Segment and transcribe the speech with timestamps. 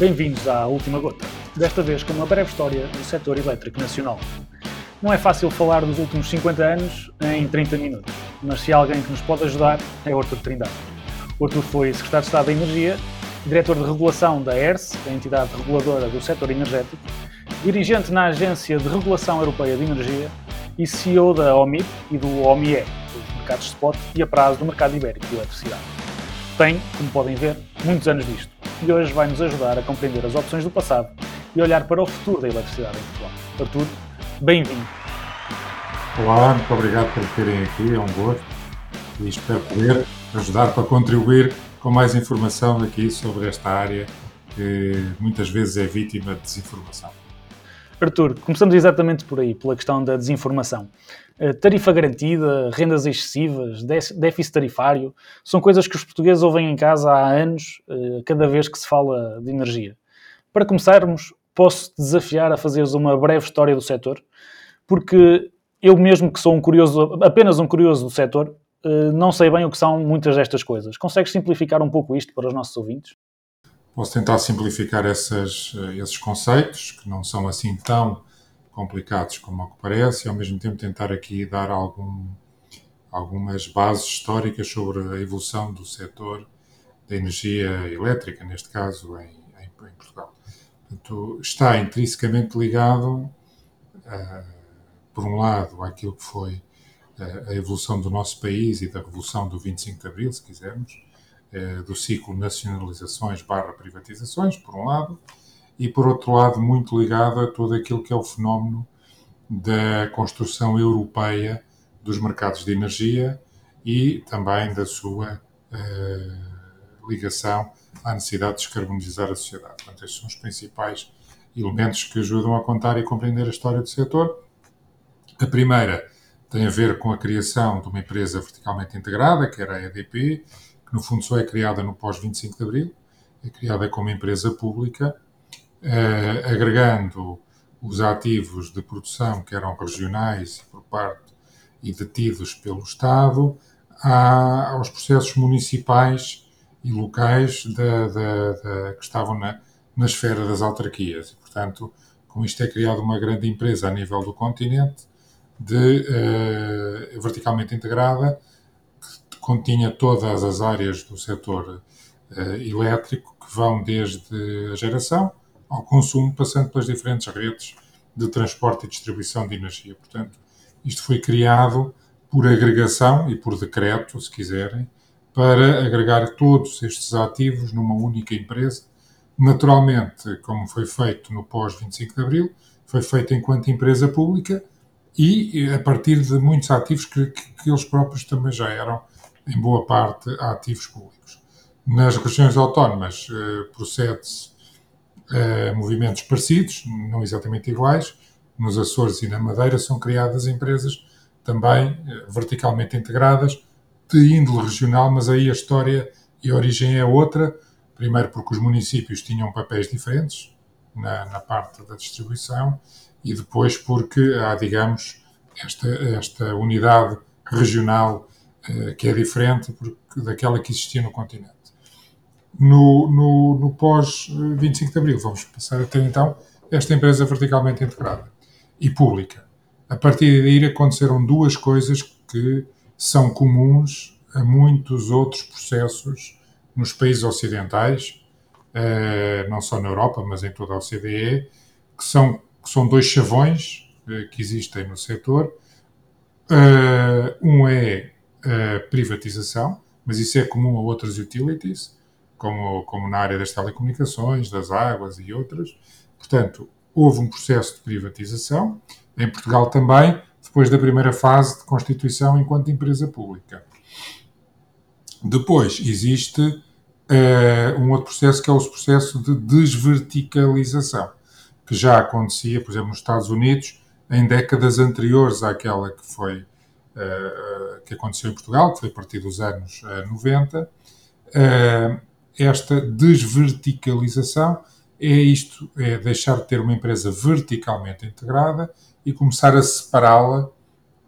[0.00, 4.18] Bem-vindos à Última Gota, desta vez com uma breve história do setor elétrico nacional.
[5.02, 9.02] Não é fácil falar dos últimos 50 anos em 30 minutos, mas se há alguém
[9.02, 10.70] que nos pode ajudar é Artur Trindade.
[11.38, 12.96] Artur foi Secretário de Estado da Energia,
[13.44, 16.96] Diretor de Regulação da ERS, a entidade reguladora do setor energético,
[17.62, 20.30] dirigente na Agência de Regulação Europeia de Energia
[20.78, 24.96] e CEO da OMIP e do OMIE, os mercados spot e a prazo do mercado
[24.96, 25.82] ibérico de eletricidade.
[26.56, 30.34] Tem, como podem ver, muitos anos disto e hoje vai nos ajudar a compreender as
[30.34, 31.08] opções do passado
[31.54, 33.30] e olhar para o futuro da eletricidade em Portugal.
[33.60, 33.86] Artur,
[34.40, 34.86] bem-vindo.
[36.18, 38.42] Olá, muito obrigado por terem aqui, é um gosto
[39.20, 44.06] e espero poder ajudar para contribuir com mais informação aqui sobre esta área
[44.54, 47.10] que muitas vezes é vítima de desinformação.
[48.00, 50.88] Artur, começamos exatamente por aí, pela questão da desinformação.
[51.40, 57.10] Eh, tarifa garantida, rendas excessivas, déficit tarifário, são coisas que os portugueses ouvem em casa
[57.10, 59.96] há anos, eh, cada vez que se fala de energia.
[60.52, 64.22] Para começarmos, posso desafiar a fazeres uma breve história do setor,
[64.86, 68.54] porque eu mesmo que sou um curioso, apenas um curioso do setor,
[68.84, 70.98] eh, não sei bem o que são muitas destas coisas.
[70.98, 73.16] Consegues simplificar um pouco isto para os nossos ouvintes?
[73.94, 78.20] Posso tentar simplificar essas, esses conceitos, que não são assim tão
[78.72, 82.26] complicados como o que parece, e ao mesmo tempo tentar aqui dar algum,
[83.10, 86.46] algumas bases históricas sobre a evolução do setor
[87.08, 90.34] da energia elétrica, neste caso em, em, em Portugal.
[90.88, 93.28] Portanto, está intrinsecamente ligado,
[93.96, 94.44] uh,
[95.12, 96.62] por um lado, àquilo que foi
[97.18, 101.02] uh, a evolução do nosso país e da revolução do 25 de Abril, se quisermos,
[101.52, 105.18] eh, do ciclo nacionalizações barra privatizações, por um lado,
[105.80, 108.86] e por outro lado muito ligado a todo aquilo que é o fenómeno
[109.48, 111.64] da construção europeia
[112.02, 113.42] dos mercados de energia
[113.82, 115.40] e também da sua
[115.72, 117.72] uh, ligação
[118.04, 119.76] à necessidade de descarbonizar a sociedade.
[119.78, 121.10] Portanto, estes são os principais
[121.56, 124.44] elementos que ajudam a contar e compreender a história do setor.
[125.40, 126.06] A primeira
[126.50, 130.44] tem a ver com a criação de uma empresa verticalmente integrada, que era a EDP,
[130.86, 132.94] que no fundo só é criada no pós-25 de Abril,
[133.42, 135.16] é criada como empresa pública,
[135.82, 137.38] eh, agregando
[137.80, 141.32] os ativos de produção que eram regionais por parte
[141.82, 143.56] e detidos pelo Estado
[144.02, 146.46] aos processos municipais
[146.84, 149.60] e locais que estavam na,
[149.96, 151.30] na esfera das autarquias.
[151.30, 151.92] E, portanto,
[152.28, 155.08] com isto é criada uma grande empresa a nível do continente,
[155.58, 156.06] de,
[157.16, 158.40] uh, verticalmente integrada,
[159.40, 161.82] continha todas as áreas do setor
[162.30, 165.32] uh, elétrico, que vão desde a geração
[165.70, 167.76] ao consumo, passando pelas diferentes redes
[168.14, 169.94] de transporte e distribuição de energia.
[169.94, 170.36] Portanto,
[170.84, 171.94] isto foi criado
[172.28, 174.88] por agregação e por decreto, se quiserem,
[175.32, 178.82] para agregar todos estes ativos numa única empresa.
[179.38, 182.52] Naturalmente, como foi feito no pós-25 de Abril,
[182.84, 184.62] foi feito enquanto empresa pública
[185.16, 189.02] e a partir de muitos ativos que, que, que eles próprios também já eram
[189.46, 191.40] em boa parte, ativos públicos.
[191.86, 194.49] Nas regiões autónomas eh, procede-se
[195.30, 198.14] a movimentos parecidos, não exatamente iguais.
[198.58, 201.04] Nos Açores e na Madeira são criadas empresas
[201.42, 203.62] também eh, verticalmente integradas,
[204.08, 206.10] de índole regional, mas aí a história
[206.42, 207.56] e a origem é outra.
[207.94, 210.54] Primeiro porque os municípios tinham papéis diferentes
[210.94, 212.80] na, na parte da distribuição
[213.24, 215.22] e depois porque há, digamos,
[215.62, 218.28] esta, esta unidade regional
[218.68, 219.74] eh, que é diferente
[220.16, 221.59] daquela que existia no continente.
[222.58, 226.36] No, no, no pós-25 de Abril, vamos passar a ter então
[226.70, 228.30] esta empresa verticalmente integrada
[228.78, 229.44] e pública.
[229.88, 232.66] A partir daí aconteceram duas coisas que
[232.96, 236.38] são comuns a muitos outros processos
[236.76, 238.20] nos países ocidentais,
[238.72, 241.48] eh, não só na Europa, mas em toda a OCDE,
[241.98, 245.52] que são, que são dois chavões eh, que existem no setor.
[247.42, 248.10] Um é
[248.44, 251.96] a privatização, mas isso é comum a outras utilities,
[252.40, 255.76] como, como na área das telecomunicações, das águas e outras.
[256.16, 258.80] Portanto, houve um processo de privatização,
[259.16, 263.62] em Portugal também, depois da primeira fase de constituição enquanto empresa pública.
[265.22, 271.10] Depois existe uh, um outro processo que é o processo de desverticalização,
[271.66, 277.82] que já acontecia, por exemplo, nos Estados Unidos, em décadas anteriores àquela que foi uh,
[277.84, 280.70] que aconteceu em Portugal, que foi a partir dos anos 90.
[282.40, 284.60] Esta desverticalização
[284.98, 288.70] é isto, é deixar de ter uma empresa verticalmente integrada
[289.04, 290.48] e começar a separá-la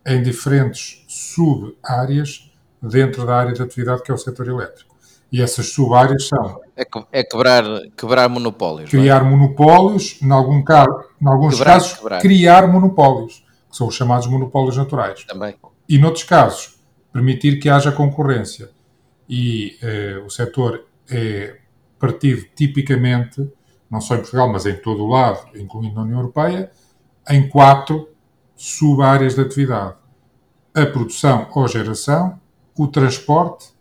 [0.04, 2.52] em diferentes sub-áreas
[2.82, 4.94] dentro da área de atividade que é o setor elétrico.
[5.32, 6.60] E essas sub-áreas são.
[6.76, 7.64] É, é, quebrar,
[7.96, 8.88] quebrar monopólios.
[8.88, 8.90] É?
[8.90, 9.24] Criar é?
[9.24, 12.20] monopólios, em, algum caso, em alguns quebrar, casos, quebrar.
[12.20, 15.24] criar monopólios, que são os chamados monopólios naturais.
[15.24, 15.54] Também.
[15.88, 16.78] E, noutros casos,
[17.10, 18.68] permitir que haja concorrência.
[19.26, 21.58] E eh, o setor é
[21.98, 23.50] partido tipicamente,
[23.90, 26.70] não só em Portugal, mas em todo o lado, incluindo na União Europeia,
[27.28, 28.08] em quatro
[28.56, 29.96] sub-áreas de atividade:
[30.74, 32.40] a produção ou geração,
[32.76, 33.72] o transporte,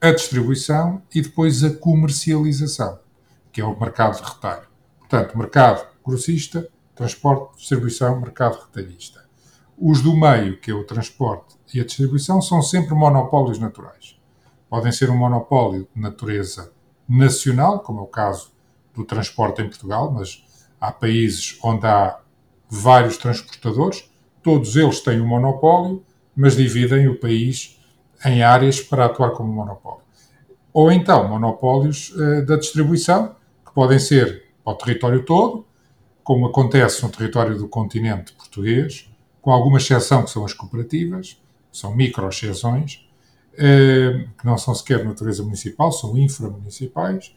[0.00, 3.00] a distribuição e depois a comercialização,
[3.50, 4.68] que é o mercado de retalho.
[4.98, 9.26] Portanto, mercado grossista, transporte, distribuição, mercado retalhista.
[9.76, 14.17] Os do meio, que é o transporte e a distribuição, são sempre monopólios naturais.
[14.68, 16.72] Podem ser um monopólio de natureza
[17.08, 18.52] nacional, como é o caso
[18.94, 20.44] do transporte em Portugal, mas
[20.80, 22.18] há países onde há
[22.68, 24.10] vários transportadores,
[24.42, 26.04] todos eles têm um monopólio,
[26.36, 27.80] mas dividem o país
[28.24, 30.02] em áreas para atuar como monopólio.
[30.72, 33.34] Ou então monopólios uh, da distribuição,
[33.64, 35.66] que podem ser para o território todo,
[36.22, 39.10] como acontece no território do continente português,
[39.40, 41.40] com alguma exceção que são as cooperativas,
[41.72, 43.07] são micro-exceções,
[43.58, 47.34] que não são sequer natureza municipal, são inframunicipais,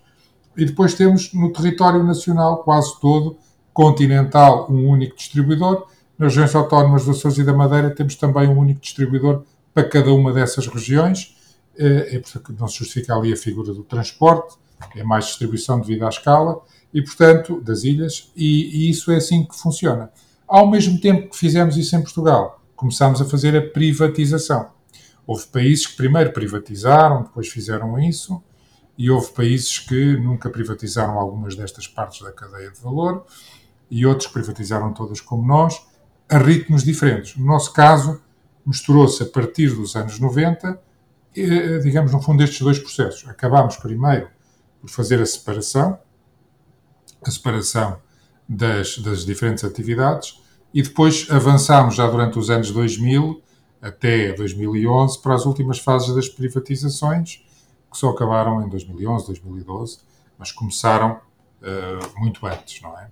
[0.56, 3.38] e depois temos no território nacional quase todo,
[3.73, 5.88] continental, um único distribuidor,
[6.21, 10.13] nas regiões autónomas do Açores e da Madeira temos também um único distribuidor para cada
[10.13, 11.35] uma dessas regiões.
[11.75, 14.56] É, é porque não se justifica ali a figura do transporte,
[14.95, 16.62] é mais distribuição devido à escala
[16.94, 20.12] e, portanto, das ilhas, e, e isso é assim que funciona.
[20.47, 24.69] Ao mesmo tempo que fizemos isso em Portugal, começámos a fazer a privatização.
[25.31, 28.43] Houve países que primeiro privatizaram, depois fizeram isso,
[28.97, 33.25] e houve países que nunca privatizaram algumas destas partes da cadeia de valor,
[33.89, 35.87] e outros que privatizaram todas como nós,
[36.29, 37.37] a ritmos diferentes.
[37.37, 38.21] No nosso caso,
[38.65, 40.77] misturou-se a partir dos anos 90,
[41.37, 43.25] eh, digamos, no fundo, estes dois processos.
[43.29, 44.27] Acabámos primeiro
[44.81, 45.97] por fazer a separação,
[47.25, 48.01] a separação
[48.49, 50.41] das, das diferentes atividades,
[50.73, 53.41] e depois avançámos já durante os anos 2000
[53.81, 57.43] até 2011 para as últimas fases das privatizações,
[57.91, 59.99] que só acabaram em 2011, 2012,
[60.37, 61.19] mas começaram
[61.61, 63.09] uh, muito antes, não é?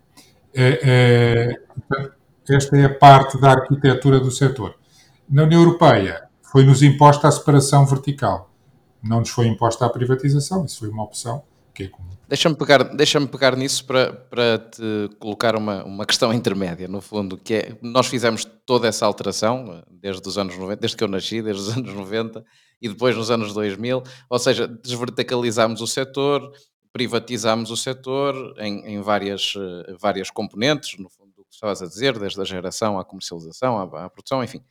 [0.53, 2.09] é, é
[2.49, 4.75] esta é a parte da arquitetura do setor.
[5.29, 8.49] Na União Europeia foi-nos imposta a separação vertical.
[9.03, 11.43] Não nos foi imposta a privatização, isso foi uma opção
[11.73, 12.18] que é comum.
[12.29, 17.35] Deixa-me pegar, deixa pegar nisso para, para te colocar uma, uma questão intermédia, no fundo,
[17.35, 21.41] que é, nós fizemos toda essa alteração, desde os anos 90, desde que eu nasci,
[21.41, 22.45] desde os anos 90,
[22.79, 26.51] e depois nos anos 2000, ou seja, desverticalizámos o setor,
[26.93, 31.87] privatizámos o setor em, em várias, eh, várias componentes, no fundo, do que estavas a
[31.87, 34.63] dizer, desde a geração à comercialização, à, à produção, enfim.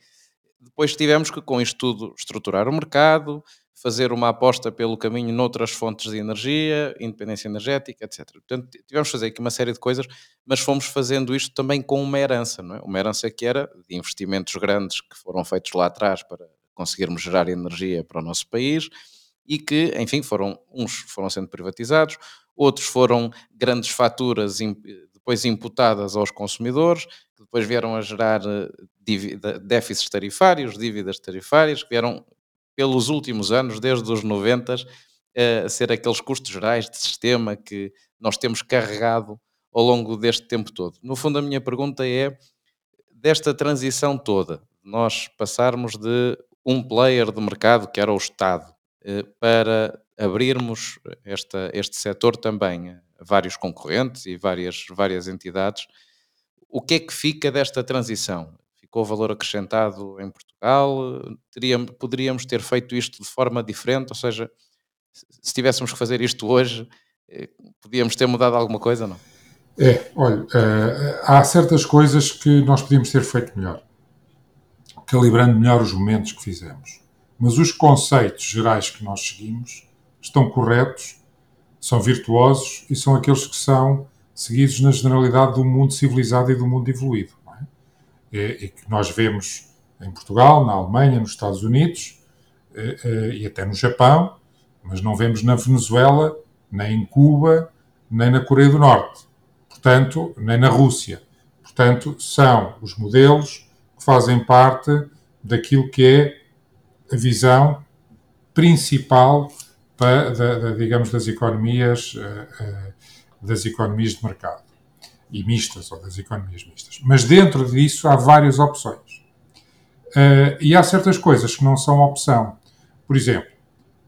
[0.61, 3.43] Depois tivemos que, com isto tudo, estruturar o mercado,
[3.81, 8.25] fazer uma aposta pelo caminho noutras fontes de energia, independência energética, etc.
[8.33, 10.05] Portanto, tivemos que fazer aqui uma série de coisas,
[10.45, 12.79] mas fomos fazendo isto também com uma herança, não é?
[12.81, 17.47] Uma herança que era de investimentos grandes que foram feitos lá atrás para conseguirmos gerar
[17.47, 18.89] energia para o nosso país
[19.47, 22.17] e que, enfim, foram uns foram sendo privatizados,
[22.55, 24.59] outros foram grandes faturas
[25.13, 31.89] depois imputadas aos consumidores, que depois vieram a gerar eh, déficits tarifários, dívidas tarifárias, que
[31.89, 32.25] vieram
[32.79, 34.73] pelos últimos anos, desde os 90,
[35.35, 39.37] eh, a ser aqueles custos gerais de sistema que nós temos carregado
[39.73, 40.97] ao longo deste tempo todo.
[41.03, 42.37] No fundo, a minha pergunta é:
[43.11, 48.73] desta transição toda, nós passarmos de um player de mercado, que era o Estado,
[49.03, 55.85] eh, para abrirmos esta, este setor também vários concorrentes e várias, várias entidades.
[56.69, 58.57] O que é que fica desta transição?
[58.89, 61.21] Ficou valor acrescentado em Portugal?
[61.53, 64.09] Teríamos, poderíamos ter feito isto de forma diferente?
[64.09, 64.49] Ou seja,
[65.13, 66.89] se tivéssemos que fazer isto hoje,
[67.29, 69.19] eh, podíamos ter mudado alguma coisa, não?
[69.77, 73.83] É, olha, uh, há certas coisas que nós podíamos ter feito melhor,
[75.05, 76.99] calibrando melhor os momentos que fizemos.
[77.39, 79.87] Mas os conceitos gerais que nós seguimos
[80.19, 81.19] estão corretos
[81.79, 86.65] são virtuosos e são aqueles que são seguidos na generalidade do mundo civilizado e do
[86.65, 87.33] mundo evoluído.
[88.31, 89.69] E, que nós vemos
[90.01, 92.23] em Portugal, na Alemanha, nos Estados Unidos
[92.73, 94.37] e, eh, eh, e até no Japão,
[94.83, 96.35] mas não vemos na Venezuela,
[96.71, 97.71] nem em Cuba,
[98.09, 99.27] nem na Coreia do Norte,
[99.67, 101.21] portanto, nem na Rússia.
[101.61, 104.91] Portanto, são os modelos que fazem parte
[105.43, 107.83] daquilo que é a visão
[108.53, 109.51] principal
[109.97, 112.93] para, da, da, digamos, das economias, uh,
[113.41, 114.68] das economias de mercado
[115.31, 116.99] e mistas, ou das economias mistas.
[117.03, 119.23] Mas dentro disso há várias opções.
[120.09, 122.57] Uh, e há certas coisas que não são opção.
[123.07, 123.49] Por exemplo,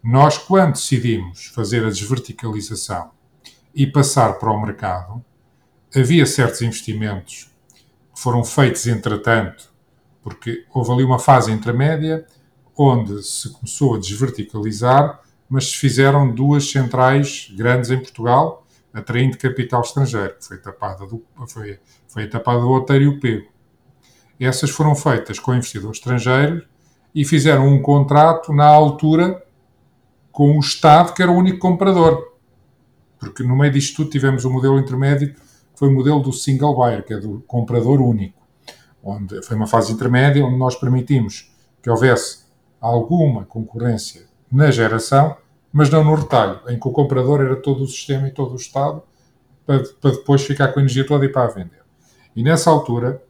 [0.03, 3.11] nós, quando decidimos fazer a desverticalização
[3.73, 5.23] e passar para o mercado,
[5.95, 7.51] havia certos investimentos
[8.13, 9.71] que foram feitos entretanto,
[10.23, 12.25] porque houve ali uma fase intermédia
[12.75, 18.60] onde se começou a desverticalizar, mas se fizeram duas centrais grandes em Portugal,
[18.93, 23.47] atraindo capital estrangeiro, que foi tapada do, foi, foi tapada do Oteiro e o Pego.
[24.39, 26.67] Essas foram feitas com investidores estrangeiros
[27.13, 29.43] e fizeram um contrato na altura
[30.31, 32.31] com o Estado, que era o único comprador.
[33.19, 35.39] Porque no meio disto tudo tivemos um modelo intermédio, que
[35.75, 38.41] foi o modelo do single buyer, que é do comprador único.
[39.03, 42.45] Onde foi uma fase intermédia, onde nós permitimos que houvesse
[42.79, 45.37] alguma concorrência na geração,
[45.71, 48.57] mas não no retalho, em que o comprador era todo o sistema e todo o
[48.57, 49.01] Estado,
[49.65, 51.81] para, para depois ficar com a energia toda e para a vender.
[52.35, 53.21] E nessa altura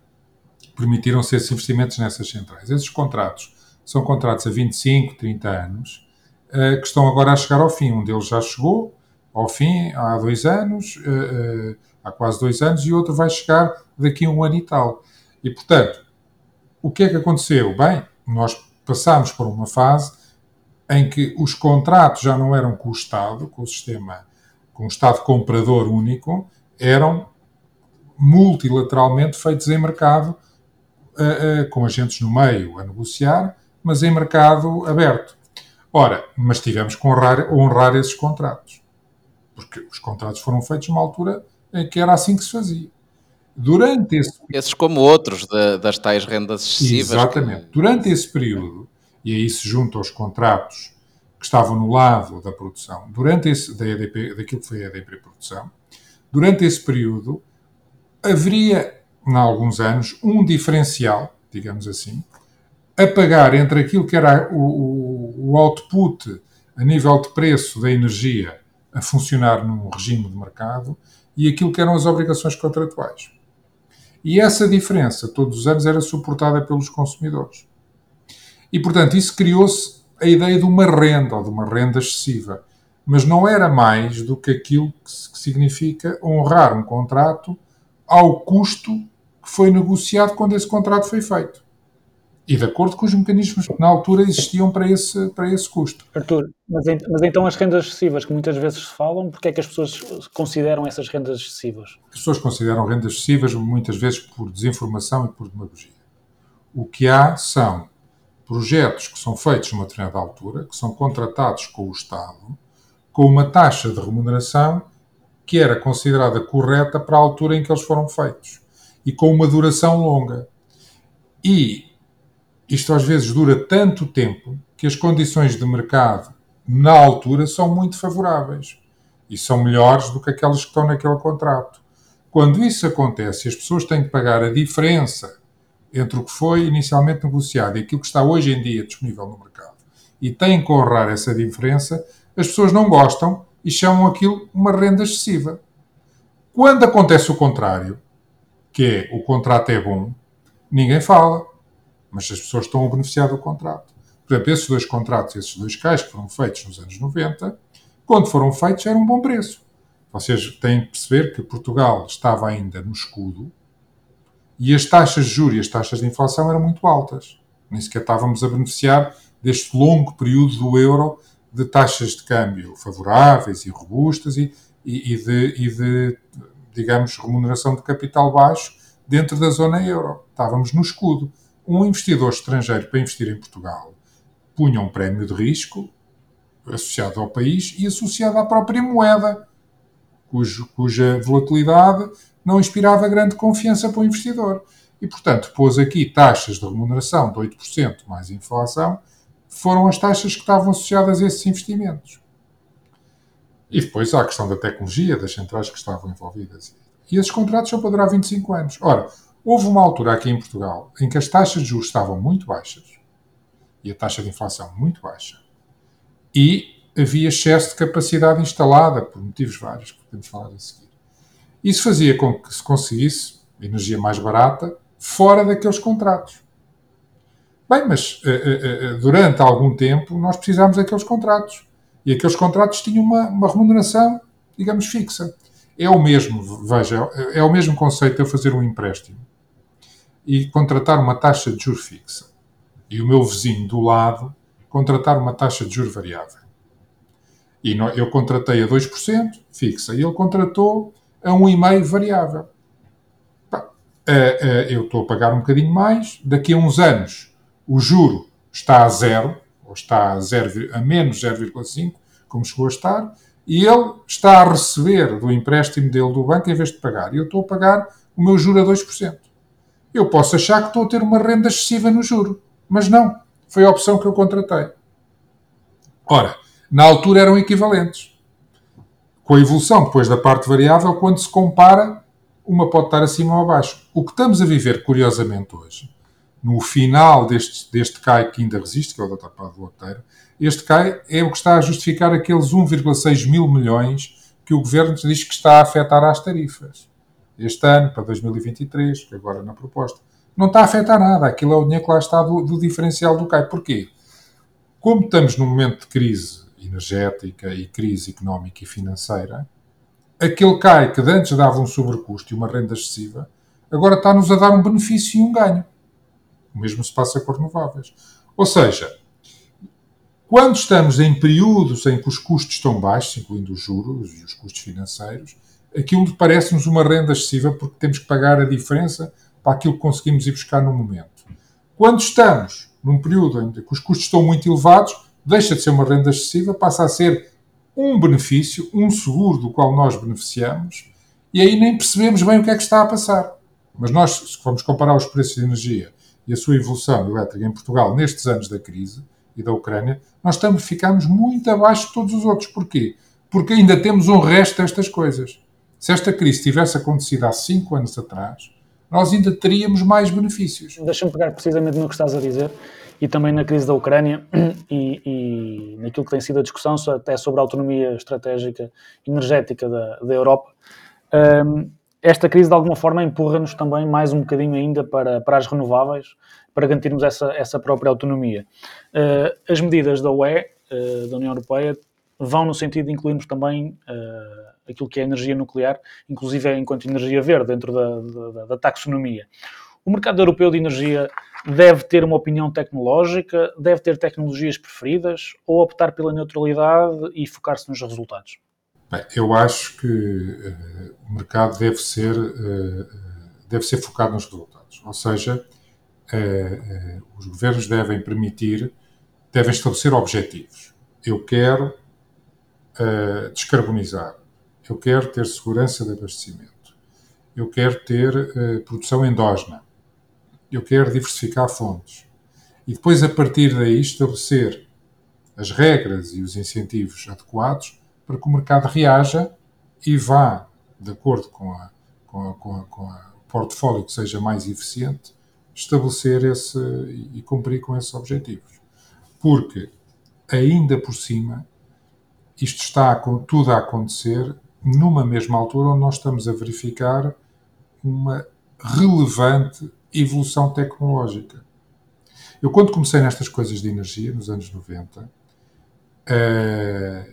[0.76, 2.70] permitiram-se esses investimentos nessas centrais.
[2.70, 3.54] Esses contratos
[3.86, 6.08] são contratos a 25, 30 anos,
[6.50, 7.92] uh, que estão agora a chegar ao fim.
[7.92, 8.96] Um deles já chegou
[9.34, 13.74] ao fim há dois anos, uh, uh, há quase dois anos, e outro vai chegar
[13.98, 15.04] daqui a um ano e tal.
[15.44, 16.06] E, portanto,
[16.82, 17.76] o que é que aconteceu?
[17.76, 18.56] Bem, nós
[18.86, 20.12] passámos por uma fase
[20.92, 24.28] em que os contratos já não eram com o Estado, com o sistema,
[24.74, 27.30] com o Estado comprador único, eram
[28.18, 30.36] multilateralmente feitos em mercado,
[31.72, 35.38] com agentes no meio a negociar, mas em mercado aberto.
[35.94, 38.82] Ora, mas tivemos que honrar, honrar esses contratos.
[39.56, 41.44] Porque os contratos foram feitos numa altura
[41.74, 42.90] em que era assim que se fazia.
[43.56, 44.40] Durante esse...
[44.52, 47.12] Esses como outros, de, das tais rendas excessivas.
[47.12, 47.66] Exatamente.
[47.66, 47.72] Que...
[47.72, 48.88] Durante esse período,
[49.24, 50.94] e aí se junta aos contratos
[51.40, 55.18] que estavam no lado da produção, durante esse, da EDP, daquilo que foi a EDP
[55.18, 55.72] Produção,
[56.32, 57.42] durante esse período,
[58.22, 62.24] haveria, em alguns anos, um diferencial, digamos assim,
[62.96, 66.42] a pagar entre aquilo que era o, o output
[66.76, 68.60] a nível de preço da energia
[68.94, 70.98] a funcionar num regime de mercado
[71.36, 73.32] e aquilo que eram as obrigações contratuais.
[74.24, 77.68] E essa diferença, todos os anos, era suportada pelos consumidores.
[78.72, 82.64] E, portanto, isso criou-se a ideia de uma renda, ou de uma renda excessiva.
[83.06, 87.58] Mas não era mais do que aquilo que significa honrar um contrato
[88.08, 88.92] ao custo
[89.44, 91.64] que foi negociado quando esse contrato foi feito
[92.52, 96.06] e de acordo com os mecanismos que na altura existiam para esse, para esse custo.
[96.14, 99.62] Artur, mas, mas então as rendas excessivas que muitas vezes se falam, porque é que
[99.62, 101.98] as pessoas consideram essas rendas excessivas?
[102.10, 105.92] As pessoas consideram rendas excessivas muitas vezes por desinformação e por demagogia.
[106.74, 107.88] O que há são
[108.52, 112.58] projetos que são feitos numa determinada altura, que são contratados com o Estado,
[113.14, 114.82] com uma taxa de remuneração
[115.46, 118.60] que era considerada correta para a altura em que eles foram feitos
[119.06, 120.50] e com uma duração longa.
[121.42, 121.96] E
[122.68, 126.34] isto às vezes dura tanto tempo que as condições de mercado
[126.68, 128.78] na altura são muito favoráveis
[129.30, 131.80] e são melhores do que aquelas que estão naquele contrato.
[132.30, 135.41] Quando isso acontece, as pessoas têm que pagar a diferença
[135.94, 139.38] entre o que foi inicialmente negociado e aquilo que está hoje em dia disponível no
[139.38, 139.76] mercado
[140.22, 142.06] e têm que honrar essa diferença,
[142.38, 145.60] as pessoas não gostam e chamam aquilo uma renda excessiva.
[146.54, 148.00] Quando acontece o contrário,
[148.72, 150.14] que é o contrato é bom,
[150.72, 151.52] ninguém fala
[152.12, 153.94] mas as pessoas estão a beneficiar do contrato.
[154.28, 157.58] Por exemplo, esses dois contratos, esses dois cais que foram feitos nos anos 90,
[158.06, 159.62] quando foram feitos era um bom preço.
[160.12, 163.50] Vocês têm que perceber que Portugal estava ainda no escudo
[164.62, 167.40] e as taxas de juros e as taxas de inflação eram muito altas.
[167.70, 171.20] Nem sequer estávamos a beneficiar deste longo período do euro
[171.52, 174.54] de taxas de câmbio favoráveis e robustas e,
[174.86, 176.18] e, e, de, e de,
[176.74, 178.76] digamos, remuneração de capital baixo
[179.08, 180.24] dentro da zona euro.
[180.30, 181.32] Estávamos no escudo
[181.68, 183.96] um investidor estrangeiro para investir em Portugal
[184.62, 185.90] punha um prémio de risco
[186.68, 189.48] associado ao país e associado à própria moeda,
[190.32, 192.10] cujo, cuja volatilidade
[192.44, 194.64] não inspirava grande confiança para o investidor.
[195.02, 199.00] E, portanto, pôs aqui taxas de remuneração de 8% mais inflação,
[199.48, 202.22] foram as taxas que estavam associadas a esses investimentos.
[203.70, 206.76] E depois há a questão da tecnologia, das centrais que estavam envolvidas.
[207.12, 208.78] E esses contratos são para durar 25 anos.
[208.82, 209.08] Ora,
[209.44, 213.00] Houve uma altura aqui em Portugal em que as taxas de juros estavam muito baixas
[213.84, 215.42] e a taxa de inflação muito baixa
[216.34, 220.90] e havia excesso de capacidade instalada por motivos vários que podemos falar a seguir.
[221.64, 226.42] Isso fazia com que se conseguisse energia mais barata fora daqueles contratos.
[227.70, 231.66] Bem, mas uh, uh, uh, durante algum tempo nós precisámos daqueles contratos.
[232.06, 234.20] E aqueles contratos tinham uma, uma remuneração,
[234.58, 235.34] digamos, fixa.
[235.78, 239.18] É o mesmo, veja, é o mesmo conceito eu fazer um empréstimo
[240.26, 242.26] e contratar uma taxa de juros fixa.
[242.90, 244.36] E o meu vizinho do lado
[244.70, 246.41] contratar uma taxa de juros variável.
[247.64, 252.50] E eu contratei a 2% fixa e ele contratou a 1,5% variável.
[254.70, 257.36] Eu estou a pagar um bocadinho mais, daqui a uns anos
[257.68, 261.94] o juro está a zero, ou está a, zero, a menos 0,5,
[262.28, 263.14] como chegou a estar,
[263.48, 267.14] e ele está a receber do empréstimo dele do banco em vez de pagar.
[267.14, 269.18] E eu estou a pagar o meu juro a 2%.
[269.94, 273.16] Eu posso achar que estou a ter uma renda excessiva no juro, mas não.
[273.48, 274.70] Foi a opção que eu contratei.
[276.06, 276.36] Ora,
[276.72, 278.18] na altura eram equivalentes.
[279.24, 282.02] Com a evolução depois da parte variável, quando se compara,
[282.46, 283.86] uma pode estar acima ou abaixo.
[283.94, 285.94] O que estamos a viver, curiosamente, hoje,
[286.42, 290.02] no final deste, deste CAI que ainda resiste, que é o da tapada do Outeiro,
[290.40, 294.96] este CAI é o que está a justificar aqueles 1,6 mil milhões que o Governo
[294.96, 296.90] diz que está a afetar às tarifas.
[297.38, 300.00] Este ano, para 2023, que agora na proposta.
[300.36, 301.28] Não está a afetar nada.
[301.28, 303.48] Aquilo é o dinheiro que lá está do, do diferencial do CAI.
[303.48, 303.90] Porquê?
[304.80, 309.48] Como estamos num momento de crise energética e crise económica e financeira,
[310.20, 313.30] aquele CAI que antes dava um sobrecusto e uma renda excessiva,
[313.72, 315.66] agora está-nos a dar um benefício e um ganho.
[316.54, 317.94] O mesmo se passa com renováveis.
[318.36, 318.98] Ou seja,
[320.28, 324.34] quando estamos em períodos em que os custos estão baixos, incluindo os juros e os
[324.34, 325.36] custos financeiros,
[325.76, 329.14] aquilo parece-nos uma renda excessiva porque temos que pagar a diferença
[329.44, 331.26] para aquilo que conseguimos ir buscar no momento.
[331.76, 335.84] Quando estamos num período em que os custos estão muito elevados, deixa de ser uma
[335.84, 337.32] renda excessiva, passa a ser
[337.76, 340.92] um benefício, um seguro do qual nós beneficiamos,
[341.34, 343.36] e aí nem percebemos bem o que é que está a passar.
[343.78, 345.94] Mas nós, se vamos comparar os preços de energia
[346.28, 349.04] e a sua evolução elétrica em Portugal nestes anos da crise
[349.36, 352.50] e da Ucrânia, nós estamos, ficamos muito abaixo de todos os outros.
[352.52, 352.96] Porquê?
[353.30, 355.40] Porque ainda temos um resto destas coisas.
[355.80, 358.52] Se esta crise tivesse acontecido há cinco anos atrás,
[358.90, 360.78] nós ainda teríamos mais benefícios.
[360.84, 362.52] Deixa-me pegar precisamente no que estás a dizer
[363.02, 364.24] e também na crise da Ucrânia
[364.70, 368.72] e, e naquilo que tem sido a discussão até sobre a autonomia estratégica
[369.06, 370.52] energética da, da Europa.
[371.12, 375.48] Um, esta crise, de alguma forma, empurra-nos também mais um bocadinho ainda para, para as
[375.48, 376.16] renováveis,
[376.54, 378.46] para garantirmos essa, essa própria autonomia.
[378.94, 381.76] Uh, as medidas da UE, uh, da União Europeia,
[382.20, 387.22] vão no sentido de incluirmos também uh, aquilo que é energia nuclear, inclusive enquanto energia
[387.22, 389.28] verde, dentro da, da, da taxonomia.
[389.84, 391.10] O mercado europeu de energia
[391.44, 397.68] deve ter uma opinião tecnológica, deve ter tecnologias preferidas ou optar pela neutralidade e focar-se
[397.68, 398.40] nos resultados?
[398.92, 402.88] Bem, eu acho que uh, o mercado deve ser, uh,
[403.50, 404.84] deve ser focado nos resultados.
[404.86, 405.44] Ou seja,
[406.14, 408.72] uh, os governos devem permitir,
[409.32, 410.76] devem estabelecer objetivos.
[411.06, 411.74] Eu quero
[413.34, 414.16] descarbonizar.
[414.68, 416.76] Eu quero ter segurança de abastecimento.
[417.36, 419.62] Eu quero ter produção endógena
[420.52, 422.06] eu quero diversificar fontes.
[422.68, 424.68] E depois, a partir daí, estabelecer
[425.36, 429.34] as regras e os incentivos adequados para que o mercado reaja
[429.86, 430.48] e vá,
[430.80, 431.72] de acordo com, a,
[432.06, 435.16] com, a, com, a, com a portfólio que seja mais eficiente,
[435.56, 436.60] estabelecer esse
[437.14, 438.60] e cumprir com esses objetivos.
[439.20, 439.70] Porque,
[440.30, 441.48] ainda por cima,
[442.40, 447.16] isto está tudo a acontecer numa mesma altura onde nós estamos a verificar
[447.84, 448.26] uma
[448.60, 451.44] relevante evolução tecnológica.
[452.42, 455.10] Eu, quando comecei nestas coisas de energia, nos anos 90, uh,
[456.08, 457.06] eh,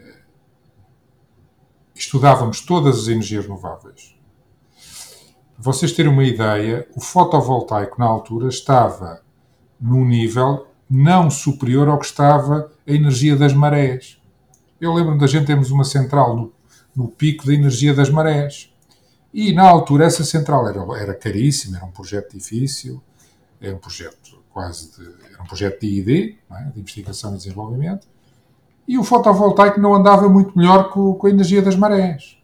[1.95, 4.17] estudávamos todas as energias renováveis.
[5.55, 9.21] Para vocês terem uma ideia, o fotovoltaico na altura estava
[9.81, 14.19] num nível não superior ao que estava a energia das marés.
[14.81, 16.53] Eu lembro-me da gente termos uma central no,
[16.95, 18.73] no pico da energia das marés.
[19.33, 23.03] E na altura essa central era, era caríssima, era um projeto difícil,
[23.61, 26.64] era um projeto quase de, era um projeto de ID, é?
[26.71, 28.07] de investigação e desenvolvimento,
[28.87, 32.38] e o fotovoltaico não andava muito melhor com, com, a energia das marés.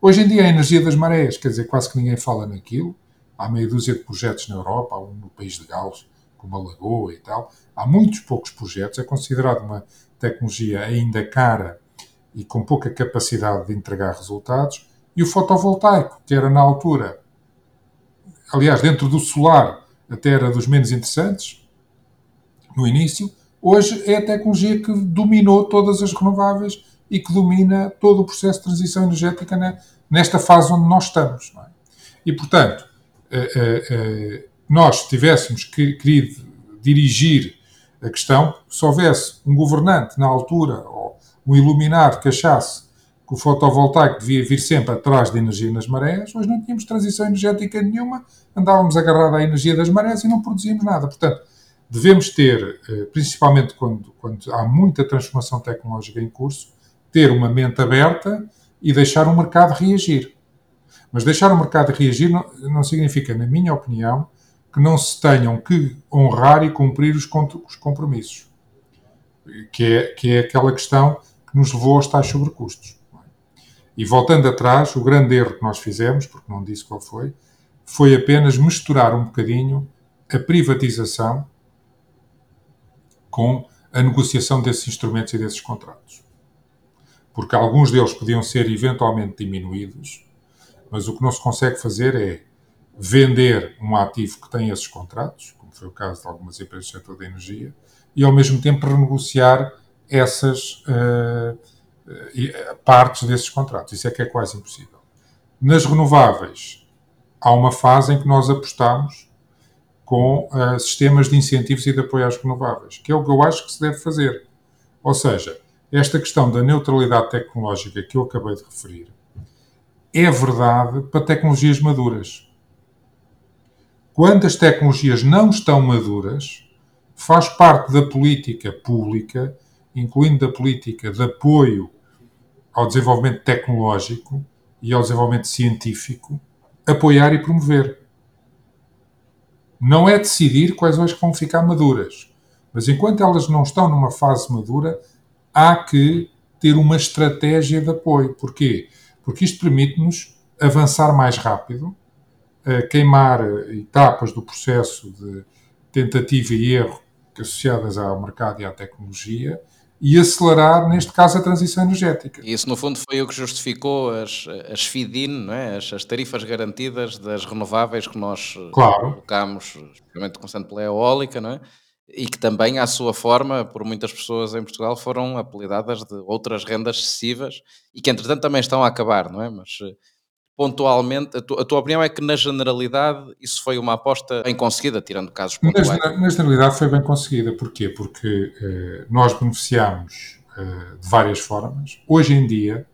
[0.00, 2.96] Hoje em dia a energia das marés, quer dizer, quase que ninguém fala naquilo,
[3.36, 6.62] há meia dúzia de projetos na Europa, há um no país de Gales, como a
[6.62, 9.84] Lagoa e tal, há muitos poucos projetos, é considerado uma
[10.18, 11.78] tecnologia ainda cara
[12.34, 14.87] e com pouca capacidade de entregar resultados,
[15.18, 17.18] e o fotovoltaico, que era na altura,
[18.52, 21.68] aliás, dentro do solar, até era dos menos interessantes,
[22.76, 23.28] no início,
[23.60, 28.60] hoje é a tecnologia que dominou todas as renováveis e que domina todo o processo
[28.60, 31.52] de transição energética nesta fase onde nós estamos.
[31.58, 31.66] É?
[32.24, 32.88] E, portanto,
[33.28, 36.46] eh, eh, eh, nós tivéssemos querido
[36.80, 37.58] dirigir
[38.00, 42.87] a questão, se houvesse um governante na altura, ou um iluminado que achasse
[43.28, 47.26] que o fotovoltaico devia vir sempre atrás da energia nas marés, hoje não tínhamos transição
[47.26, 48.24] energética nenhuma,
[48.56, 51.06] andávamos agarrados à energia das marés e não produzíamos nada.
[51.06, 51.42] Portanto,
[51.90, 56.72] devemos ter, eh, principalmente quando, quando há muita transformação tecnológica em curso,
[57.12, 58.48] ter uma mente aberta
[58.80, 60.34] e deixar o mercado reagir.
[61.12, 64.26] Mas deixar o mercado reagir não, não significa, na minha opinião,
[64.72, 67.28] que não se tenham que honrar e cumprir os,
[67.66, 68.50] os compromissos,
[69.70, 71.18] que é, que é aquela questão
[71.50, 72.97] que nos levou aos tais sobrecustos.
[73.98, 77.34] E voltando atrás, o grande erro que nós fizemos, porque não disse qual foi,
[77.84, 79.90] foi apenas misturar um bocadinho
[80.32, 81.44] a privatização
[83.28, 86.22] com a negociação desses instrumentos e desses contratos.
[87.34, 90.24] Porque alguns deles podiam ser eventualmente diminuídos,
[90.92, 92.44] mas o que não se consegue fazer é
[92.96, 96.98] vender um ativo que tem esses contratos, como foi o caso de algumas empresas do
[96.98, 97.74] setor da energia,
[98.14, 99.72] e ao mesmo tempo renegociar
[100.08, 101.58] essas uh,
[102.84, 103.92] partes desses contratos.
[103.92, 104.98] Isso é que é quase impossível.
[105.60, 106.86] Nas renováveis,
[107.40, 109.28] há uma fase em que nós apostamos
[110.04, 113.42] com uh, sistemas de incentivos e de apoio às renováveis, que é o que eu
[113.42, 114.46] acho que se deve fazer.
[115.02, 115.60] Ou seja,
[115.92, 119.08] esta questão da neutralidade tecnológica que eu acabei de referir
[120.14, 122.50] é verdade para tecnologias maduras.
[124.14, 126.64] Quando as tecnologias não estão maduras,
[127.14, 129.56] faz parte da política pública,
[129.94, 131.90] incluindo da política de apoio
[132.78, 134.46] ao desenvolvimento tecnológico
[134.80, 136.40] e ao desenvolvimento científico,
[136.86, 138.06] apoiar e promover.
[139.80, 142.32] Não é decidir quais que vão ficar maduras,
[142.72, 145.00] mas enquanto elas não estão numa fase madura,
[145.52, 148.34] há que ter uma estratégia de apoio.
[148.34, 148.88] Porquê?
[149.24, 151.96] Porque isto permite-nos avançar mais rápido,
[152.92, 153.40] queimar
[153.72, 155.44] etapas do processo de
[155.90, 157.00] tentativa e erro
[157.34, 159.60] associadas ao mercado e à tecnologia
[160.00, 162.40] e acelerar, neste caso, a transição energética.
[162.44, 165.76] Isso, no fundo, foi o que justificou as, as FIDIN, não é?
[165.76, 169.12] as, as tarifas garantidas das renováveis que nós eh, claro.
[169.12, 171.60] colocámos, especialmente começando pela eólica, não é?
[172.08, 176.64] e que também, à sua forma, por muitas pessoas em Portugal, foram apelidadas de outras
[176.64, 177.60] rendas excessivas
[177.94, 179.50] e que, entretanto, também estão a acabar, não é?
[179.50, 179.94] Mas eh,
[180.58, 184.56] pontualmente, a tua, a tua, opinião é que na generalidade isso foi uma aposta bem
[184.56, 185.86] conseguida, tirando casos pontuais?
[185.86, 187.88] Na, na generalidade foi bem conseguida, porquê?
[187.88, 192.00] Porque eh, nós beneficiamos eh, de várias formas.
[192.08, 192.84] Hoje em dia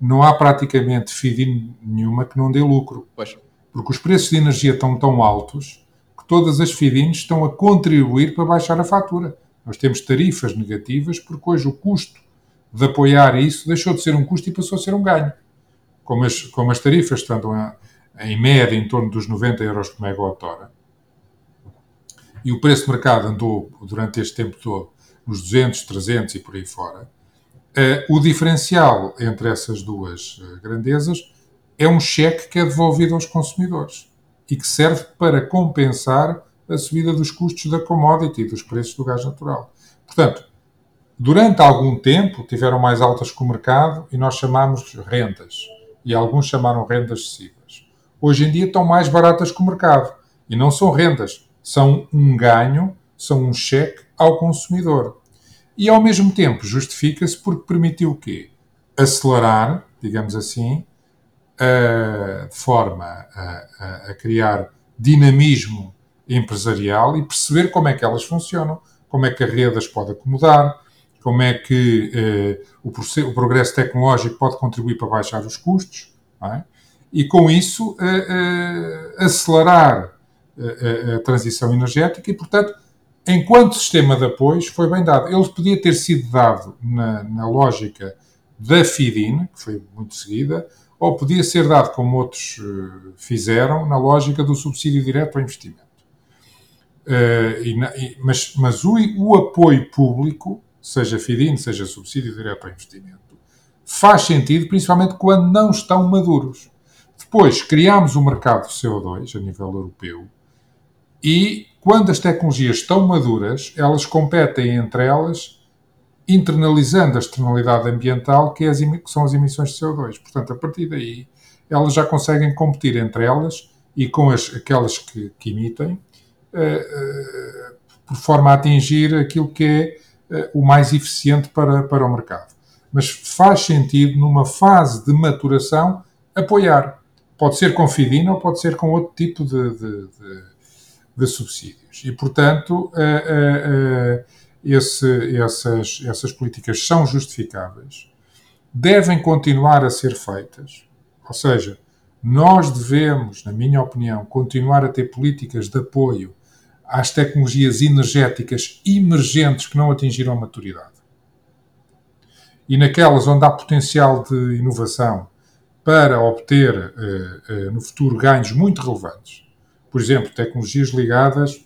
[0.00, 3.08] não há praticamente FIDI nenhuma que não dê lucro.
[3.16, 3.36] Pois.
[3.72, 5.84] Porque os preços de energia estão tão altos
[6.16, 9.36] que todas as FIDINs estão a contribuir para baixar a fatura.
[9.66, 12.20] Nós temos tarifas negativas porque hoje o custo
[12.72, 15.32] de apoiar isso deixou de ser um custo e passou a ser um ganho
[16.10, 17.40] como as, como as tarifas estão
[18.18, 20.72] em média em torno dos 90 euros por megawatt-hora,
[22.44, 24.90] e o preço de mercado andou durante este tempo todo
[25.24, 31.32] nos 200, 300 e por aí fora, uh, o diferencial entre essas duas uh, grandezas
[31.78, 34.10] é um cheque que é devolvido aos consumidores
[34.50, 39.24] e que serve para compensar a subida dos custos da commodity dos preços do gás
[39.24, 39.72] natural.
[40.04, 40.44] Portanto,
[41.16, 45.68] durante algum tempo tiveram mais altas que o mercado e nós chamamos rendas
[46.04, 47.86] e alguns chamaram rendas excessivas.
[48.20, 50.12] Hoje em dia estão mais baratas que o mercado.
[50.48, 55.20] E não são rendas, são um ganho, são um cheque ao consumidor.
[55.76, 58.50] E ao mesmo tempo justifica-se porque permitiu o quê?
[58.96, 60.84] Acelerar, digamos assim,
[61.58, 65.94] a, de forma a, a, a criar dinamismo
[66.28, 70.12] empresarial e perceber como é que elas funcionam, como é que a rede as pode
[70.12, 70.78] acomodar,
[71.22, 76.62] como é que eh, o, o, progresso tecnológico pode contribuir para baixar os custos, é?
[77.12, 80.16] e com isso eh, eh, acelerar
[80.58, 82.74] a, a, transição energética e, portanto,
[83.26, 85.28] enquanto sistema de apoios, foi bem dado.
[85.28, 88.16] Ele podia ter sido dado na, na lógica
[88.58, 90.66] da FIDIN, que foi muito seguida,
[90.98, 92.60] ou podia ser dado, como outros
[93.16, 95.90] fizeram, na lógica do subsídio direto ao investimento.
[97.06, 102.64] Uh, e na, e, mas, mas o, o, apoio público seja FIDIN, seja subsídio direto
[102.64, 103.38] ao investimento,
[103.84, 106.70] faz sentido principalmente quando não estão maduros.
[107.18, 110.28] Depois, criámos o mercado de CO2 a nível europeu
[111.22, 115.60] e quando as tecnologias estão maduras, elas competem entre elas,
[116.28, 120.20] internalizando a externalidade ambiental, que, é as, que são as emissões de CO2.
[120.20, 121.26] Portanto, a partir daí,
[121.68, 125.92] elas já conseguem competir entre elas e com as, aquelas que, que emitem,
[126.52, 129.96] uh, uh, por forma a atingir aquilo que é
[130.54, 132.54] o mais eficiente para, para o mercado.
[132.92, 136.02] Mas faz sentido, numa fase de maturação,
[136.34, 137.00] apoiar.
[137.38, 140.42] Pode ser com FIDIN ou pode ser com outro tipo de, de, de,
[141.16, 142.02] de subsídios.
[142.04, 144.24] E, portanto, uh, uh,
[144.64, 148.10] esse, essas, essas políticas são justificáveis,
[148.72, 150.84] devem continuar a ser feitas.
[151.26, 151.78] Ou seja,
[152.22, 156.34] nós devemos, na minha opinião, continuar a ter políticas de apoio
[156.90, 161.00] às tecnologias energéticas emergentes que não atingiram a maturidade.
[162.68, 165.28] E naquelas onde há potencial de inovação
[165.84, 169.44] para obter eh, eh, no futuro ganhos muito relevantes,
[169.88, 171.64] por exemplo, tecnologias ligadas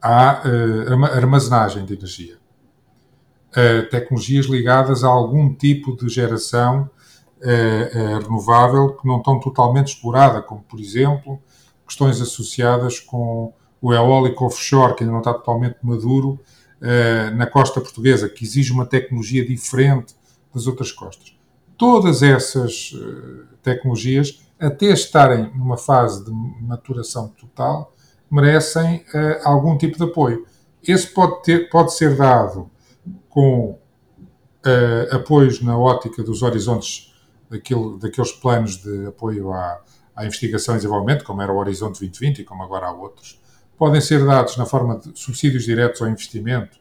[0.00, 2.36] à uh, armazenagem de energia.
[3.90, 6.90] Tecnologias ligadas a algum tipo de geração
[8.20, 11.40] renovável que não estão totalmente explorada, como, por exemplo,
[11.86, 16.40] questões associadas com o eólico offshore, que ainda não está totalmente maduro,
[17.34, 20.14] na costa portuguesa, que exige uma tecnologia diferente
[20.54, 21.34] das outras costas.
[21.76, 22.92] Todas essas
[23.62, 27.94] tecnologias, até estarem numa fase de maturação total,
[28.30, 30.46] merecem uh, algum tipo de apoio.
[30.86, 32.70] Esse pode, ter, pode ser dado
[33.28, 33.78] com
[35.10, 37.12] apoios na ótica dos horizontes
[37.50, 39.80] daqueles planos de apoio à,
[40.14, 43.40] à investigação e desenvolvimento, como era o Horizonte 2020 e como agora há outros.
[43.76, 46.78] Podem ser dados na forma de subsídios diretos ao investimento,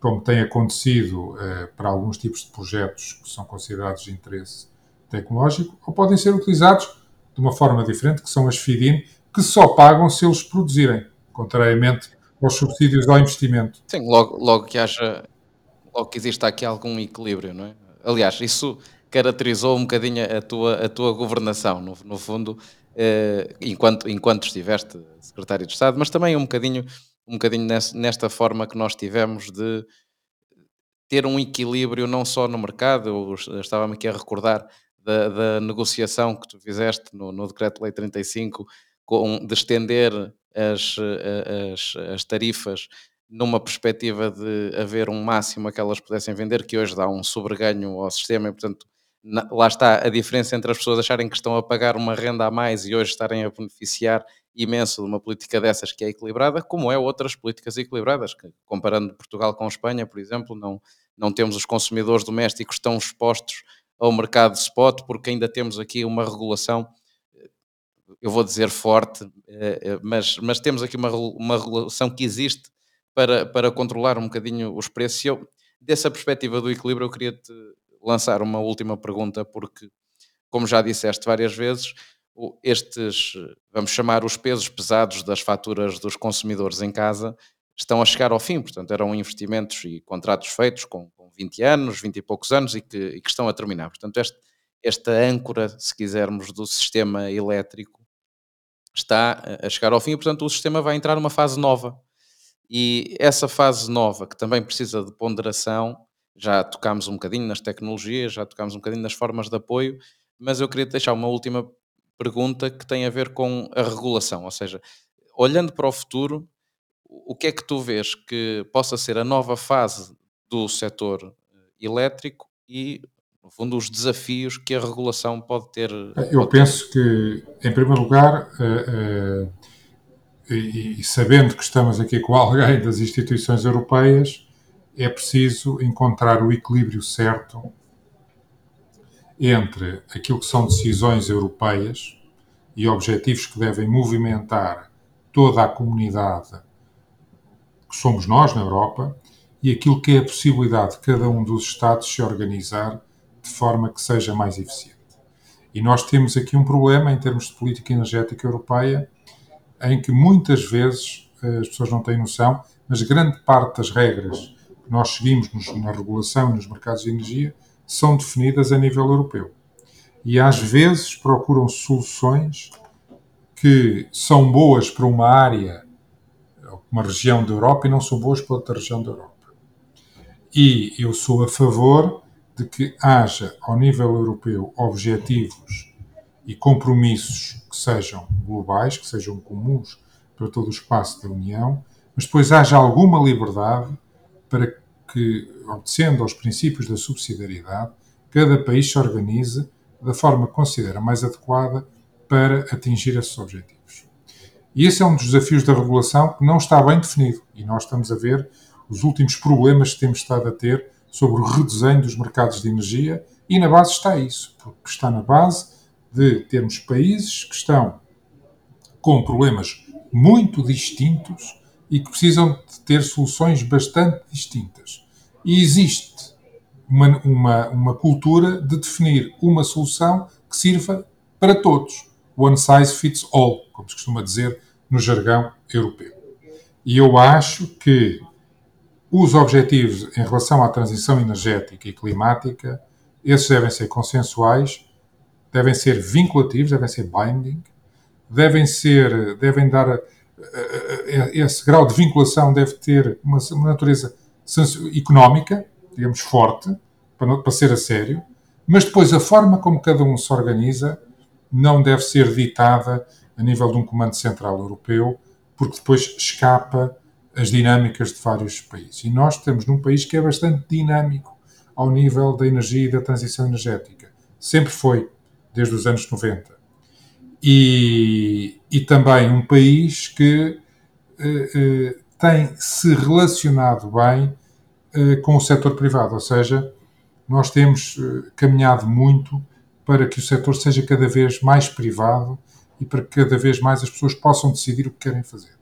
[0.00, 4.68] como tem acontecido uh, para alguns tipos de projetos que são considerados de interesse
[5.08, 6.98] tecnológico, ou podem ser utilizados
[7.34, 12.10] de uma forma diferente, que são as FIDIN, que só pagam se eles produzirem, contrariamente
[12.42, 13.80] aos subsídios ao investimento.
[13.86, 15.24] Sim, logo, logo que haja,
[15.94, 17.74] logo que exista aqui algum equilíbrio, não é?
[18.04, 18.78] Aliás, isso
[19.10, 22.58] caracterizou um bocadinho a tua, a tua governação, no, no fundo,
[22.94, 26.84] eh, enquanto, enquanto estiveste secretário de Estado, mas também um bocadinho,
[27.26, 29.84] um bocadinho nesta forma que nós tivemos de
[31.08, 34.68] ter um equilíbrio não só no mercado, eu estava-me aqui a recordar
[34.98, 38.66] da, da, negociação que tu fizeste no, no Decreto-Lei 35
[39.06, 40.12] com, de estender
[40.54, 40.96] as,
[41.72, 42.88] as, as tarifas
[43.28, 47.22] numa perspectiva de haver um máximo a que elas pudessem vender, que hoje dá um
[47.22, 48.86] sobreganho ao sistema e, portanto,
[49.50, 52.50] lá está a diferença entre as pessoas acharem que estão a pagar uma renda a
[52.50, 56.90] mais e hoje estarem a beneficiar imenso de uma política dessas que é equilibrada, como
[56.90, 60.80] é outras políticas equilibradas, que, comparando Portugal com Espanha, por exemplo, não,
[61.16, 63.62] não temos os consumidores domésticos tão expostos
[63.98, 66.88] ao mercado de spot, porque ainda temos aqui uma regulação
[68.20, 72.70] eu vou dizer forte, eh, eh, mas, mas temos aqui uma, uma regulação que existe
[73.14, 75.24] para, para controlar um bocadinho os preços.
[75.24, 75.48] E eu,
[75.80, 77.52] dessa perspectiva do equilíbrio, eu queria te
[78.08, 79.88] lançar uma última pergunta, porque,
[80.50, 81.94] como já disseste várias vezes,
[82.62, 83.34] estes,
[83.72, 87.36] vamos chamar os pesos pesados das faturas dos consumidores em casa,
[87.76, 88.60] estão a chegar ao fim.
[88.60, 92.80] Portanto, eram investimentos e contratos feitos com, com 20 anos, 20 e poucos anos e
[92.80, 93.88] que, e que estão a terminar.
[93.90, 94.36] Portanto, este,
[94.82, 97.98] esta âncora, se quisermos, do sistema elétrico
[98.94, 102.00] está a chegar ao fim e, portanto, o sistema vai entrar numa fase nova.
[102.70, 105.96] E essa fase nova, que também precisa de ponderação,
[106.38, 109.98] já tocámos um bocadinho nas tecnologias, já tocámos um bocadinho nas formas de apoio,
[110.38, 111.68] mas eu queria deixar uma última
[112.16, 114.80] pergunta que tem a ver com a regulação, ou seja,
[115.36, 116.48] olhando para o futuro,
[117.04, 120.16] o que é que tu vês que possa ser a nova fase
[120.48, 123.02] do setor eh, elétrico e
[123.48, 125.90] no fundo, os desafios que a regulação pode ter.
[125.90, 127.46] Eu pode penso ter.
[127.60, 128.50] que, em primeiro lugar,
[130.50, 134.46] e, sabendo que estamos aqui com alguém das instituições europeias,
[134.98, 137.72] é preciso encontrar o equilíbrio certo
[139.38, 142.20] entre aquilo que são decisões europeias
[142.74, 144.90] e objetivos que devem movimentar
[145.32, 146.60] toda a comunidade
[147.88, 149.16] que somos nós na Europa
[149.62, 153.00] e aquilo que é a possibilidade de cada um dos Estados se organizar
[153.40, 154.98] de forma que seja mais eficiente.
[155.72, 159.08] E nós temos aqui um problema em termos de política energética europeia,
[159.80, 164.57] em que muitas vezes eh, as pessoas não têm noção, mas grande parte das regras
[164.90, 167.54] nós seguimos na regulação e nos mercados de energia
[167.86, 169.52] são definidas a nível europeu.
[170.24, 172.70] E às vezes procuram soluções
[173.56, 175.84] que são boas para uma área,
[176.90, 179.32] uma região da Europa e não são boas para outra região da Europa.
[180.54, 182.22] E eu sou a favor
[182.56, 185.94] de que haja, ao nível europeu, objetivos
[186.46, 190.02] e compromissos que sejam globais, que sejam comuns
[190.36, 191.84] para todo o espaço da União,
[192.16, 193.96] mas depois haja alguma liberdade
[194.48, 194.77] para
[195.12, 197.92] que, obedecendo aos princípios da subsidiariedade,
[198.30, 199.68] cada país se organize
[200.00, 201.86] da forma que considera mais adequada
[202.28, 204.04] para atingir esses objetivos.
[204.74, 207.84] E esse é um dos desafios da regulação que não está bem definido e nós
[207.84, 208.48] estamos a ver
[208.88, 213.24] os últimos problemas que temos estado a ter sobre o redesenho dos mercados de energia
[213.48, 215.72] e na base está isso, porque está na base
[216.12, 218.00] de termos países que estão
[219.00, 221.57] com problemas muito distintos
[221.90, 225.04] e que precisam de ter soluções bastante distintas.
[225.44, 226.34] E existe
[226.88, 231.06] uma, uma, uma cultura de definir uma solução que sirva
[231.38, 232.08] para todos.
[232.36, 236.12] One size fits all, como se costuma dizer no jargão europeu.
[236.84, 238.20] E eu acho que
[239.10, 242.80] os objetivos em relação à transição energética e climática,
[243.24, 244.86] esses devem ser consensuais,
[245.52, 247.62] devem ser vinculativos, devem ser binding,
[248.28, 249.98] devem ser, devem dar
[251.32, 254.14] esse grau de vinculação deve ter uma, natureza
[254.94, 256.74] económica, digamos, forte,
[257.16, 258.22] para ser a sério,
[258.66, 261.00] mas depois a forma como cada um se organiza
[261.50, 265.18] não deve ser ditada a nível de um comando central europeu,
[265.56, 266.96] porque depois escapa
[267.34, 269.04] as dinâmicas de vários países.
[269.04, 271.36] E nós estamos num país que é bastante dinâmico
[271.74, 274.10] ao nível da energia e da transição energética.
[274.38, 275.08] Sempre foi,
[275.54, 276.56] desde os anos 90.
[277.42, 280.60] E, e também um país que
[281.18, 284.32] eh, eh, tem se relacionado bem
[284.94, 286.72] eh, com o setor privado, ou seja,
[287.28, 287.98] nós temos
[288.34, 289.42] caminhado muito
[289.84, 292.38] para que o setor seja cada vez mais privado
[292.80, 295.52] e para que cada vez mais as pessoas possam decidir o que querem fazer.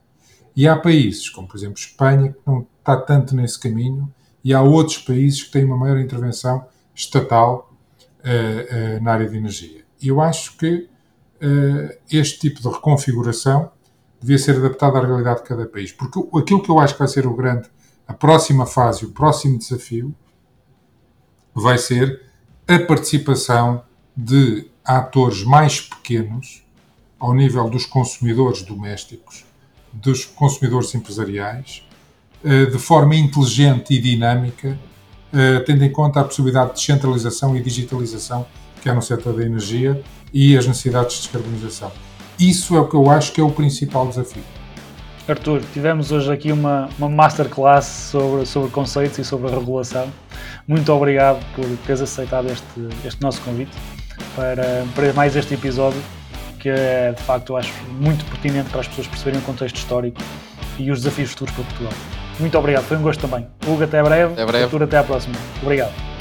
[0.54, 4.12] E há países, como por exemplo Espanha, que não está tanto nesse caminho,
[4.44, 7.72] e há outros países que têm uma maior intervenção estatal
[9.02, 9.84] na área de energia.
[10.00, 10.88] E eu acho que
[12.10, 13.70] este tipo de reconfiguração
[14.20, 15.92] devia ser adaptado à realidade de cada país.
[15.92, 17.68] Porque aquilo que eu acho que vai ser o grande,
[18.06, 20.14] a próxima fase, o próximo desafio,
[21.54, 22.22] vai ser
[22.66, 23.82] a participação
[24.16, 26.64] de atores mais pequenos
[27.18, 29.44] ao nível dos consumidores domésticos
[29.92, 31.82] dos consumidores empresariais
[32.44, 34.78] eh, de forma inteligente e dinâmica,
[35.32, 38.46] eh, tendo em conta a possibilidade de descentralização e digitalização
[38.86, 40.00] que há no setor da energia
[40.32, 41.90] e as necessidades de descarbonização.
[42.38, 44.44] Isso é o que eu acho que é o principal desafio.
[45.26, 50.06] Arthur, tivemos hoje aqui uma, uma masterclass sobre, sobre conceitos e sobre a regulação.
[50.68, 52.64] Muito obrigado por teres aceitado este,
[53.04, 53.72] este nosso convite
[54.36, 56.00] para, para mais este episódio
[56.60, 60.20] que é de facto eu acho muito pertinente para as pessoas perceberem o contexto histórico
[60.78, 61.92] e os desafios futuros para Portugal.
[62.38, 63.48] Muito obrigado, foi um gosto também.
[63.66, 64.34] Hugo, até breve.
[64.34, 64.64] Até breve.
[64.64, 65.34] Arthur, até à próxima.
[65.60, 66.15] Obrigado.